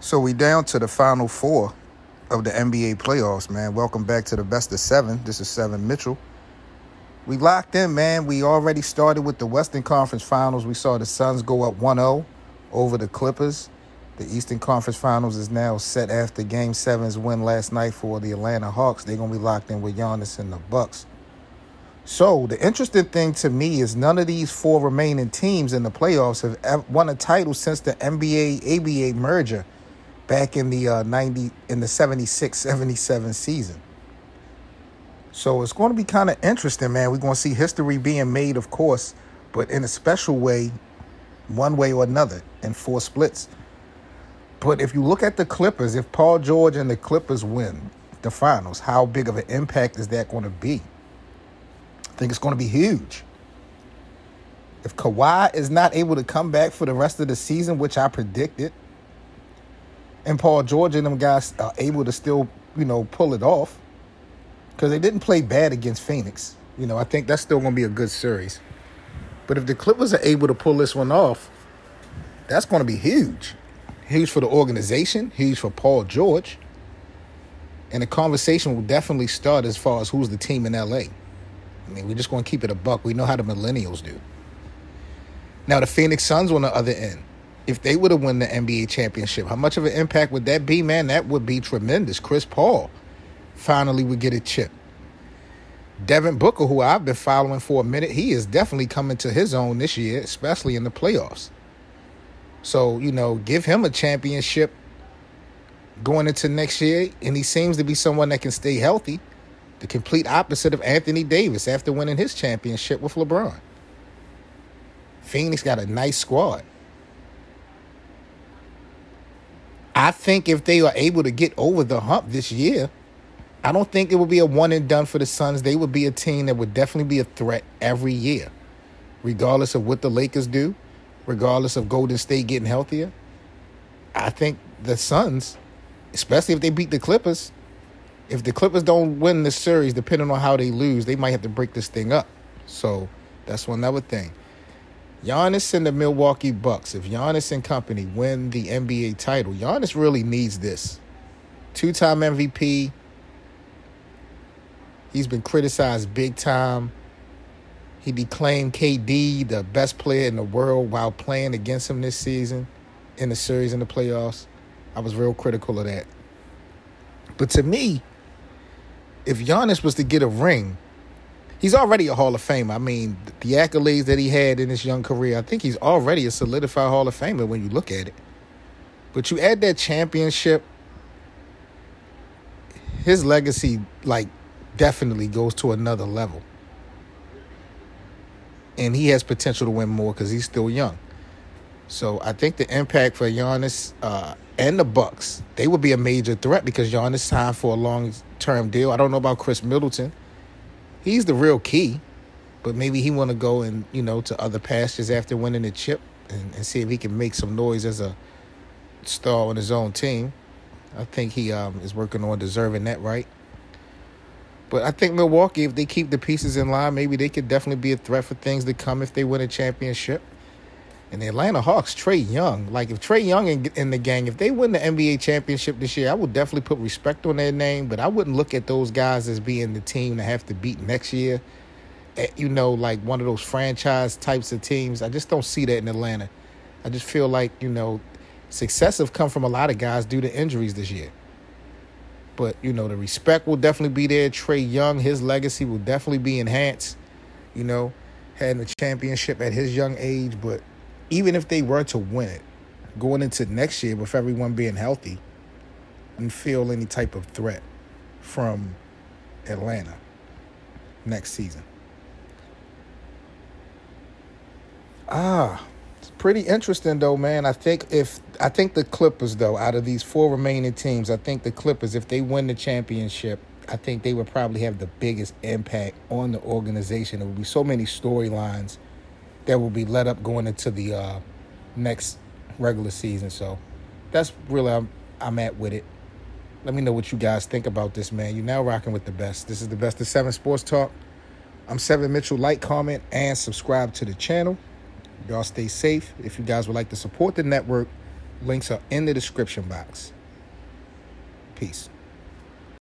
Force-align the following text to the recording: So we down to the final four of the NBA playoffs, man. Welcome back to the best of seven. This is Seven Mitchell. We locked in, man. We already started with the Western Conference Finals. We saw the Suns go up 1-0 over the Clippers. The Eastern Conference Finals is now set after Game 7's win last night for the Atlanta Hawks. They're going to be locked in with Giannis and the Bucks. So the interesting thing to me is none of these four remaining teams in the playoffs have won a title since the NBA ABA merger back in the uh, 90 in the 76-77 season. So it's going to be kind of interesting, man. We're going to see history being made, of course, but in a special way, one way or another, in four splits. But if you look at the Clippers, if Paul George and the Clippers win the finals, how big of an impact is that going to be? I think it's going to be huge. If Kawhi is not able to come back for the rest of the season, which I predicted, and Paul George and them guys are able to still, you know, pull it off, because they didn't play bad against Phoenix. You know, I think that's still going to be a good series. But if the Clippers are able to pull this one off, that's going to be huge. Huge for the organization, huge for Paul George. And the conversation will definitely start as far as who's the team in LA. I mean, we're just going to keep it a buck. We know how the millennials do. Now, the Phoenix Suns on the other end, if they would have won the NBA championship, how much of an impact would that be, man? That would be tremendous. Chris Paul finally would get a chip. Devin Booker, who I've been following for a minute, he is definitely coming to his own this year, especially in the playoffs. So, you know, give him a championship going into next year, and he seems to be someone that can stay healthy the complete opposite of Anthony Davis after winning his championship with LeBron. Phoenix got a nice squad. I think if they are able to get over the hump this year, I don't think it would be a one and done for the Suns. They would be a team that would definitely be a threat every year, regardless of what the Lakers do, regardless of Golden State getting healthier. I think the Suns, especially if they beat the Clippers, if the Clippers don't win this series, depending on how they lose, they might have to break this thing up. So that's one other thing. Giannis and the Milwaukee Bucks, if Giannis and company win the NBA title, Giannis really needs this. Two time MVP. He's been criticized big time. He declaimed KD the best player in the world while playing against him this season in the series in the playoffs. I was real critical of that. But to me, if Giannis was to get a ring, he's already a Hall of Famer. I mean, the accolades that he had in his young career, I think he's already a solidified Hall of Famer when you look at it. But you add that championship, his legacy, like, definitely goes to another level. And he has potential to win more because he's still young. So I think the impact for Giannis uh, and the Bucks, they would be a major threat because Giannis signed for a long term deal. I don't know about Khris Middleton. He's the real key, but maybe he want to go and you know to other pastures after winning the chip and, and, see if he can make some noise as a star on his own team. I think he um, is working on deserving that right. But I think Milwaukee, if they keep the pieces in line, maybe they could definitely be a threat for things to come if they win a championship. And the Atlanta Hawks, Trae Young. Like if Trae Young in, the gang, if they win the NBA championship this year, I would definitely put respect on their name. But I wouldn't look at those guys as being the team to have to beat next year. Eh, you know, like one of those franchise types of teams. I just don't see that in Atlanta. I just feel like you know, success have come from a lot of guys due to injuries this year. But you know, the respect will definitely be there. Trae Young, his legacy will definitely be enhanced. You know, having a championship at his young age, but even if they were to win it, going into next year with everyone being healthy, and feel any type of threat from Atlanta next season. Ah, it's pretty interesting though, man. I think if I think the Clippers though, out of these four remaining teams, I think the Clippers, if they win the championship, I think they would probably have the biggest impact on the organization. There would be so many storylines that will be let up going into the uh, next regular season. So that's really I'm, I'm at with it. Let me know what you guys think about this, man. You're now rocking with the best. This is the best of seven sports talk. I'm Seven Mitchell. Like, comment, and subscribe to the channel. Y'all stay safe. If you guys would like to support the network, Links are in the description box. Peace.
So 0.00 0.20
we 0.20 0.32
down 0.32 0.64
to 0.66 0.78
the 0.78 0.86
final 0.86 1.26
four 1.26 1.74
of 2.30 2.44
the 2.44 2.50
NBA 2.50 2.98
playoffs, 2.98 3.50
man. 3.50 3.74
Welcome 3.74 4.04
back 4.04 4.24
to 4.26 4.36
the 4.36 4.44
best 4.44 4.72
of 4.72 4.78
seven. 4.78 5.20
This 5.24 5.40
is 5.40 5.48
Seven 5.48 5.88
Mitchell. 5.88 6.16
We 7.26 7.36
locked 7.36 7.74
in, 7.74 7.94
man. 7.94 8.24
We 8.24 8.44
already 8.44 8.80
started 8.80 9.22
with 9.22 9.38
the 9.38 9.46
Western 9.46 9.82
Conference 9.82 10.22
Finals. 10.22 10.64
We 10.64 10.74
saw 10.74 10.98
the 10.98 11.04
Suns 11.04 11.42
go 11.42 11.64
up 11.64 11.74
1-0 11.80 12.24
over 12.72 12.96
the 12.96 13.08
Clippers. 13.08 13.70
The 14.18 14.24
Eastern 14.26 14.60
Conference 14.60 14.96
Finals 14.96 15.36
is 15.36 15.50
now 15.50 15.78
set 15.78 16.10
after 16.10 16.44
Game 16.44 16.72
7's 16.72 17.18
win 17.18 17.42
last 17.42 17.72
night 17.72 17.92
for 17.92 18.20
the 18.20 18.30
Atlanta 18.30 18.70
Hawks. 18.70 19.02
They're 19.02 19.16
going 19.16 19.32
to 19.32 19.38
be 19.38 19.42
locked 19.42 19.68
in 19.68 19.82
with 19.82 19.96
Giannis 19.96 20.38
and 20.38 20.52
the 20.52 20.58
Bucks. 20.70 21.06
So 22.04 22.46
the 22.46 22.64
interesting 22.64 23.06
thing 23.06 23.34
to 23.34 23.50
me 23.50 23.80
is 23.80 23.96
none 23.96 24.18
of 24.18 24.28
these 24.28 24.52
four 24.52 24.80
remaining 24.80 25.28
teams 25.28 25.72
in 25.72 25.82
the 25.82 25.90
playoffs 25.90 26.42
have 26.64 26.88
won 26.88 27.08
a 27.08 27.16
title 27.16 27.52
since 27.52 27.80
the 27.80 27.94
NBA 27.94 28.78
ABA 28.78 29.18
merger 29.18 29.64
back 30.28 30.56
in 30.56 30.70
the 30.70 30.88
uh, 30.88 31.02
90 31.02 31.50
in 31.68 31.80
the 31.80 31.86
76-77 31.86 33.34
season. 33.34 33.80
So 35.32 35.62
it's 35.62 35.72
going 35.72 35.90
to 35.90 35.96
be 35.96 36.04
kind 36.04 36.30
of 36.30 36.36
interesting, 36.44 36.92
man. 36.92 37.10
We're 37.10 37.18
going 37.18 37.34
to 37.34 37.40
see 37.40 37.54
history 37.54 37.98
being 37.98 38.32
made, 38.32 38.56
of 38.56 38.70
course, 38.70 39.14
but 39.52 39.70
in 39.70 39.82
a 39.84 39.88
special 39.88 40.36
way, 40.38 40.70
one 41.48 41.76
way 41.76 41.92
or 41.92 42.04
another, 42.04 42.42
in 42.62 42.74
four 42.74 43.00
splits. 43.00 43.48
But 44.60 44.80
if 44.80 44.94
you 44.94 45.02
look 45.02 45.22
at 45.22 45.36
the 45.36 45.46
Clippers, 45.46 45.94
if 45.94 46.10
Paul 46.12 46.40
George 46.40 46.76
and 46.76 46.90
the 46.90 46.96
Clippers 46.96 47.44
win 47.44 47.90
the 48.22 48.30
finals, 48.30 48.80
how 48.80 49.06
big 49.06 49.28
of 49.28 49.36
an 49.36 49.48
impact 49.48 49.98
is 49.98 50.08
that 50.08 50.28
going 50.28 50.44
to 50.44 50.50
be? 50.50 50.82
I 52.04 52.12
think 52.16 52.32
it's 52.32 52.38
going 52.40 52.52
to 52.52 52.58
be 52.58 52.68
huge. 52.68 53.22
If 54.84 54.96
Kawhi 54.96 55.54
is 55.54 55.70
not 55.70 55.94
able 55.94 56.16
to 56.16 56.24
come 56.24 56.50
back 56.50 56.72
for 56.72 56.86
the 56.86 56.94
rest 56.94 57.20
of 57.20 57.28
the 57.28 57.36
season, 57.36 57.78
which 57.78 57.96
I 57.96 58.08
predicted, 58.08 58.72
and 60.24 60.38
Paul 60.38 60.62
George 60.62 60.94
and 60.94 61.06
them 61.06 61.18
guys 61.18 61.54
are 61.58 61.72
able 61.78 62.04
to 62.04 62.12
still, 62.12 62.48
you 62.76 62.84
know, 62.84 63.04
pull 63.10 63.34
it 63.34 63.42
off, 63.42 63.78
because 64.74 64.90
they 64.90 64.98
didn't 64.98 65.20
play 65.20 65.42
bad 65.42 65.72
against 65.72 66.02
Phoenix. 66.02 66.54
You 66.78 66.86
know, 66.86 66.96
I 66.96 67.04
think 67.04 67.26
that's 67.26 67.42
still 67.42 67.58
going 67.58 67.72
to 67.72 67.76
be 67.76 67.84
a 67.84 67.88
good 67.88 68.10
series. 68.10 68.60
But 69.46 69.58
if 69.58 69.66
the 69.66 69.74
Clippers 69.74 70.14
are 70.14 70.20
able 70.22 70.46
to 70.46 70.54
pull 70.54 70.76
this 70.76 70.94
one 70.94 71.10
off, 71.10 71.50
that's 72.46 72.66
going 72.66 72.80
to 72.80 72.86
be 72.86 72.96
huge. 72.96 73.54
Huge 74.06 74.30
for 74.30 74.40
the 74.40 74.46
organization, 74.46 75.30
huge 75.34 75.58
for 75.58 75.70
Paul 75.70 76.04
George. 76.04 76.58
And 77.90 78.02
the 78.02 78.06
conversation 78.06 78.74
will 78.74 78.82
definitely 78.82 79.26
start 79.26 79.64
as 79.64 79.76
far 79.76 80.00
as 80.00 80.10
who's 80.10 80.28
the 80.28 80.36
team 80.36 80.66
in 80.66 80.74
LA. 80.74 80.96
I 80.96 81.90
mean, 81.90 82.06
we're 82.06 82.14
just 82.14 82.30
going 82.30 82.44
to 82.44 82.50
keep 82.50 82.62
it 82.62 82.70
a 82.70 82.74
buck. 82.74 83.04
We 83.04 83.14
know 83.14 83.24
how 83.24 83.36
the 83.36 83.42
millennials 83.42 84.04
do. 84.04 84.20
Now, 85.66 85.80
the 85.80 85.86
Phoenix 85.86 86.24
Suns 86.24 86.52
on 86.52 86.62
the 86.62 86.74
other 86.74 86.92
end, 86.92 87.22
if 87.68 87.82
they 87.82 87.94
would 87.96 88.10
have 88.10 88.22
won 88.22 88.38
the 88.38 88.46
NBA 88.46 88.88
championship, 88.88 89.46
how 89.46 89.54
much 89.54 89.76
of 89.76 89.84
an 89.84 89.92
impact 89.92 90.32
would 90.32 90.46
that 90.46 90.64
be, 90.64 90.82
man? 90.82 91.06
That 91.08 91.26
would 91.26 91.44
be 91.44 91.60
tremendous. 91.60 92.18
Chris 92.18 92.44
Paul 92.44 92.90
finally 93.54 94.02
would 94.02 94.18
get 94.20 94.32
a 94.32 94.40
chip. 94.40 94.70
Devin 96.04 96.38
Booker, 96.38 96.66
who 96.66 96.80
I've 96.80 97.04
been 97.04 97.14
following 97.14 97.60
for 97.60 97.82
a 97.82 97.84
minute, 97.84 98.10
he 98.10 98.32
is 98.32 98.46
definitely 98.46 98.86
coming 98.86 99.16
to 99.18 99.30
his 99.30 99.52
own 99.52 99.78
this 99.78 99.96
year, 99.98 100.20
especially 100.20 100.76
in 100.76 100.84
the 100.84 100.90
playoffs. 100.90 101.50
So, 102.62 102.98
you 102.98 103.12
know, 103.12 103.36
give 103.36 103.64
him 103.64 103.84
a 103.84 103.90
championship 103.90 104.72
going 106.02 106.26
into 106.26 106.48
next 106.48 106.80
year, 106.80 107.10
and 107.20 107.36
he 107.36 107.42
seems 107.42 107.76
to 107.76 107.84
be 107.84 107.94
someone 107.94 108.30
that 108.30 108.40
can 108.40 108.50
stay 108.50 108.76
healthy 108.76 109.20
the 109.80 109.86
complete 109.86 110.26
opposite 110.26 110.74
of 110.74 110.82
Anthony 110.82 111.22
Davis 111.22 111.68
after 111.68 111.92
winning 111.92 112.16
his 112.16 112.34
championship 112.34 113.00
with 113.00 113.14
LeBron. 113.14 113.60
Phoenix 115.22 115.62
got 115.62 115.78
a 115.78 115.86
nice 115.86 116.16
squad. 116.16 116.64
I 119.98 120.12
think 120.12 120.48
if 120.48 120.62
they 120.62 120.80
are 120.80 120.92
able 120.94 121.24
to 121.24 121.32
get 121.32 121.52
over 121.56 121.82
the 121.82 121.98
hump 121.98 122.26
this 122.28 122.52
year, 122.52 122.88
I 123.64 123.72
don't 123.72 123.90
think 123.90 124.12
it 124.12 124.14
would 124.14 124.28
be 124.28 124.38
a 124.38 124.46
one 124.46 124.70
and 124.70 124.88
done 124.88 125.06
for 125.06 125.18
the 125.18 125.26
Suns. 125.26 125.62
They 125.62 125.74
would 125.74 125.90
be 125.90 126.06
a 126.06 126.12
team 126.12 126.46
that 126.46 126.54
would 126.56 126.72
definitely 126.72 127.08
be 127.08 127.18
a 127.18 127.24
threat 127.24 127.64
every 127.80 128.12
year, 128.12 128.52
regardless 129.24 129.74
of 129.74 129.84
what 129.86 130.00
the 130.00 130.08
Lakers 130.08 130.46
do, 130.46 130.76
regardless 131.26 131.76
of 131.76 131.88
Golden 131.88 132.16
State 132.16 132.46
getting 132.46 132.68
healthier. 132.68 133.10
I 134.14 134.30
think 134.30 134.60
the 134.84 134.96
Suns, 134.96 135.58
especially 136.14 136.54
if 136.54 136.60
they 136.60 136.70
beat 136.70 136.92
the 136.92 137.00
Clippers, 137.00 137.50
if 138.28 138.44
the 138.44 138.52
Clippers 138.52 138.84
don't 138.84 139.18
win 139.18 139.42
this 139.42 139.56
series, 139.56 139.94
depending 139.94 140.30
on 140.30 140.38
how 140.38 140.56
they 140.56 140.70
lose, 140.70 141.06
they 141.06 141.16
might 141.16 141.32
have 141.32 141.42
to 141.42 141.48
break 141.48 141.72
this 141.72 141.88
thing 141.88 142.12
up. 142.12 142.28
So 142.66 143.08
that's 143.46 143.66
one 143.66 143.82
other 143.82 144.00
thing. 144.00 144.30
Giannis 145.24 145.74
and 145.74 145.84
the 145.84 145.92
Milwaukee 145.92 146.52
Bucks, 146.52 146.94
if 146.94 147.04
Giannis 147.04 147.50
and 147.50 147.64
company 147.64 148.06
win 148.06 148.50
the 148.50 148.68
NBA 148.68 149.18
title, 149.18 149.52
Giannis 149.52 149.96
really 149.96 150.22
needs 150.22 150.60
this. 150.60 151.00
Two 151.74 151.92
time 151.92 152.20
MVP. 152.20 152.92
He's 155.12 155.26
been 155.26 155.42
criticized 155.42 156.14
big 156.14 156.36
time. 156.36 156.92
He 158.00 158.12
declaimed 158.12 158.74
KD 158.74 159.48
the 159.48 159.64
best 159.64 159.98
player 159.98 160.28
in 160.28 160.36
the 160.36 160.42
world 160.42 160.90
while 160.90 161.10
playing 161.10 161.54
against 161.54 161.90
him 161.90 162.00
this 162.00 162.16
season 162.16 162.68
in 163.16 163.28
the 163.28 163.36
series 163.36 163.72
in 163.72 163.80
the 163.80 163.86
playoffs. 163.86 164.46
I 164.94 165.00
was 165.00 165.14
real 165.14 165.34
critical 165.34 165.78
of 165.78 165.86
that. 165.86 166.06
But 167.36 167.50
to 167.50 167.62
me, 167.62 168.02
if 169.26 169.38
Giannis 169.38 169.82
was 169.82 169.94
to 169.96 170.04
get 170.04 170.22
a 170.22 170.26
ring, 170.26 170.78
he's 171.58 171.74
already 171.74 172.06
a 172.08 172.14
Hall 172.14 172.34
of 172.34 172.42
Famer. 172.42 172.74
I 172.74 172.78
mean, 172.78 173.16
the 173.40 173.52
accolades 173.52 174.06
that 174.06 174.18
he 174.18 174.28
had 174.28 174.60
in 174.60 174.68
his 174.68 174.84
young 174.84 175.02
career, 175.02 175.38
I 175.38 175.42
think 175.42 175.62
he's 175.62 175.76
already 175.78 176.26
a 176.26 176.30
solidified 176.30 176.88
Hall 176.88 177.08
of 177.08 177.14
Famer 177.14 177.46
when 177.46 177.62
you 177.62 177.68
look 177.68 177.90
at 177.90 178.08
it. 178.08 178.14
But 179.12 179.30
you 179.30 179.40
add 179.40 179.60
that 179.62 179.76
championship, 179.76 180.62
his 183.04 183.24
legacy, 183.24 183.80
like, 184.04 184.28
definitely 184.76 185.26
goes 185.26 185.54
to 185.54 185.72
another 185.72 186.04
level. 186.04 186.42
And 188.76 188.94
he 188.94 189.08
has 189.08 189.22
potential 189.22 189.66
to 189.66 189.70
win 189.70 189.88
more 189.88 190.12
because 190.12 190.30
he's 190.30 190.44
still 190.44 190.70
young. 190.70 190.98
So 191.88 192.20
I 192.22 192.32
think 192.32 192.56
the 192.56 192.76
impact 192.76 193.16
for 193.16 193.28
Giannis 193.28 193.94
uh, 194.02 194.34
and 194.58 194.78
the 194.78 194.84
Bucks, 194.84 195.42
they 195.56 195.66
would 195.66 195.80
be 195.80 195.92
a 195.92 195.96
major 195.96 196.34
threat 196.34 196.64
because 196.64 196.92
Giannis 196.92 197.20
signed 197.20 197.56
for 197.56 197.72
a 197.72 197.76
long 197.76 198.12
term 198.38 198.68
deal. 198.68 198.92
I 198.92 198.96
don't 198.96 199.10
know 199.10 199.16
about 199.16 199.38
Khris 199.38 199.62
Middleton. 199.62 200.12
He's 201.04 201.24
the 201.24 201.34
real 201.34 201.58
key, 201.58 202.00
but 202.62 202.74
maybe 202.74 203.00
he 203.00 203.10
want 203.10 203.30
to 203.30 203.34
go 203.34 203.62
and 203.62 203.84
you 203.92 204.02
know 204.02 204.20
to 204.22 204.40
other 204.40 204.58
pastures 204.58 205.10
after 205.10 205.36
winning 205.36 205.62
the 205.62 205.70
chip 205.70 206.00
and, 206.28 206.54
and, 206.54 206.66
see 206.66 206.80
if 206.80 206.88
he 206.90 206.98
can 206.98 207.16
make 207.16 207.34
some 207.34 207.56
noise 207.56 207.84
as 207.84 208.00
a 208.00 208.14
star 209.04 209.46
on 209.46 209.56
his 209.56 209.70
own 209.70 209.92
team. 209.92 210.32
I 210.96 211.04
think 211.04 211.32
he 211.32 211.52
um, 211.52 211.80
is 211.82 211.94
working 211.94 212.24
on 212.24 212.38
deserving 212.38 212.84
that 212.84 213.00
right. 213.00 213.26
But 214.70 214.82
I 214.82 214.90
think 214.90 215.14
Milwaukee, 215.14 215.64
if 215.64 215.74
they 215.74 215.86
keep 215.86 216.10
the 216.10 216.18
pieces 216.18 216.56
in 216.56 216.68
line, 216.70 216.94
maybe 216.94 217.16
they 217.16 217.28
could 217.28 217.48
definitely 217.48 217.80
be 217.80 217.92
a 217.92 217.96
threat 217.96 218.24
for 218.24 218.34
things 218.34 218.64
to 218.64 218.74
come 218.74 219.02
if 219.02 219.14
they 219.14 219.24
win 219.24 219.40
a 219.40 219.46
championship. 219.46 220.20
And 221.10 221.22
the 221.22 221.28
Atlanta 221.28 221.62
Hawks, 221.62 221.94
Trae 221.94 222.30
Young. 222.30 222.70
Like 222.70 222.90
if 222.90 223.00
Trae 223.00 223.24
Young 223.24 223.48
in, 223.48 223.90
the 223.90 223.98
gang, 223.98 224.26
if 224.26 224.36
they 224.36 224.50
win 224.50 224.72
the 224.72 224.78
NBA 224.78 225.20
championship 225.20 225.78
this 225.80 225.96
year, 225.96 226.10
I 226.10 226.14
would 226.14 226.34
definitely 226.34 226.66
put 226.66 226.78
respect 226.78 227.24
on 227.24 227.36
their 227.36 227.52
name. 227.52 227.86
But 227.86 227.98
I 227.98 228.08
wouldn't 228.08 228.36
look 228.36 228.52
at 228.52 228.66
those 228.66 228.90
guys 228.90 229.26
as 229.26 229.40
being 229.40 229.72
the 229.72 229.80
team 229.80 230.18
to 230.18 230.22
have 230.22 230.44
to 230.46 230.54
beat 230.54 230.80
next 230.80 231.14
year. 231.14 231.40
Eh, 232.18 232.26
you 232.36 232.48
know, 232.48 232.72
like 232.72 233.00
one 233.00 233.20
of 233.20 233.26
those 233.26 233.40
franchise 233.40 234.16
types 234.16 234.52
of 234.52 234.60
teams. 234.60 235.00
I 235.00 235.08
just 235.08 235.30
don't 235.30 235.44
see 235.44 235.64
that 235.64 235.78
in 235.78 235.88
Atlanta. 235.88 236.28
I 236.84 236.90
just 236.90 237.06
feel 237.06 237.28
like 237.28 237.52
you 237.62 237.70
know, 237.70 238.00
success 238.50 238.98
have 238.98 239.14
come 239.14 239.30
from 239.30 239.44
a 239.44 239.48
lot 239.48 239.70
of 239.70 239.78
guys 239.78 240.04
due 240.04 240.20
to 240.20 240.34
injuries 240.34 240.74
this 240.74 240.90
year. 240.90 241.10
But 242.36 242.56
you 242.60 242.74
know, 242.74 242.86
the 242.86 242.96
respect 242.96 243.46
will 243.46 243.56
definitely 243.56 243.94
be 243.94 244.06
there. 244.06 244.28
Trae 244.28 244.70
Young, 244.70 245.00
his 245.00 245.22
legacy 245.22 245.64
will 245.64 245.78
definitely 245.78 246.18
be 246.18 246.38
enhanced. 246.38 246.98
You 247.54 247.64
know, 247.64 247.92
having 248.34 248.62
a 248.62 248.66
championship 248.78 249.40
at 249.40 249.52
his 249.52 249.74
young 249.74 249.96
age, 249.98 250.40
but 250.40 250.60
even 251.10 251.34
if 251.34 251.48
they 251.48 251.62
were 251.62 251.84
to 251.84 251.98
win 251.98 252.28
it, 252.28 252.42
going 252.98 253.22
into 253.22 253.46
next 253.46 253.82
year 253.82 253.96
with 253.96 254.14
everyone 254.14 254.54
being 254.54 254.76
healthy, 254.76 255.18
and 256.16 256.32
feel 256.32 256.72
any 256.72 256.84
type 256.84 257.14
of 257.14 257.24
threat 257.26 257.62
from 258.20 258.74
Atlanta 259.46 259.94
next 261.04 261.32
season. 261.32 261.62
Ah, 265.08 265.64
it's 265.98 266.10
pretty 266.18 266.40
interesting 266.40 266.98
though, 266.98 267.16
man. 267.16 267.46
I 267.46 267.52
think 267.52 267.86
if 267.90 268.20
I 268.40 268.48
think 268.50 268.74
the 268.74 268.84
Clippers 268.84 269.36
though, 269.36 269.56
out 269.56 269.74
of 269.74 269.84
these 269.84 270.02
four 270.02 270.30
remaining 270.30 270.74
teams, 270.74 271.08
I 271.08 271.16
think 271.16 271.44
the 271.44 271.52
Clippers, 271.52 271.94
if 271.94 272.08
they 272.08 272.20
win 272.20 272.46
the 272.46 272.54
championship, 272.54 273.40
I 273.68 273.76
think 273.76 274.02
they 274.02 274.12
would 274.12 274.26
probably 274.26 274.60
have 274.62 274.78
the 274.78 274.86
biggest 274.86 275.34
impact 275.42 275.96
on 276.10 276.32
the 276.32 276.40
organization. 276.40 277.20
There 277.20 277.28
would 277.28 277.38
be 277.38 277.44
so 277.44 277.64
many 277.64 277.84
storylines 277.84 278.76
that 279.48 279.58
will 279.58 279.70
be 279.70 279.86
let 279.86 280.06
up 280.06 280.22
going 280.22 280.46
into 280.46 280.70
the 280.70 280.94
uh, 280.94 281.20
next 281.74 282.18
regular 282.58 282.90
season. 282.90 283.30
So 283.30 283.58
that's 284.12 284.32
really 284.50 284.70
I'm, 284.70 284.90
I'm 285.22 285.38
at 285.38 285.56
with 285.56 285.72
it. 285.72 285.84
Let 286.64 286.74
me 286.74 286.82
know 286.82 286.92
what 286.92 287.10
you 287.12 287.18
guys 287.18 287.46
think 287.46 287.66
about 287.66 287.94
this, 287.94 288.12
man. 288.12 288.36
You're 288.36 288.44
now 288.44 288.62
rocking 288.62 288.92
with 288.92 289.06
the 289.06 289.10
best. 289.10 289.48
This 289.48 289.62
is 289.62 289.68
the 289.68 289.76
best 289.76 290.00
of 290.02 290.06
seven 290.06 290.32
sports 290.32 290.62
talk. 290.62 290.92
I'm 291.66 291.78
Seven 291.78 292.12
Mitchell. 292.12 292.36
Like, 292.36 292.60
comment, 292.60 293.02
and 293.10 293.38
subscribe 293.38 293.94
to 293.94 294.04
the 294.04 294.14
channel. 294.14 294.58
Y'all 295.28 295.44
stay 295.44 295.68
safe. 295.68 296.12
If 296.22 296.38
you 296.38 296.44
guys 296.44 296.68
would 296.68 296.74
like 296.74 296.90
to 296.90 296.96
support 296.96 297.34
the 297.34 297.42
network, 297.42 297.88
Links 298.42 298.70
are 298.70 298.80
in 298.90 299.06
the 299.06 299.14
description 299.14 299.64
box. 299.64 300.12
Peace. 301.54 301.88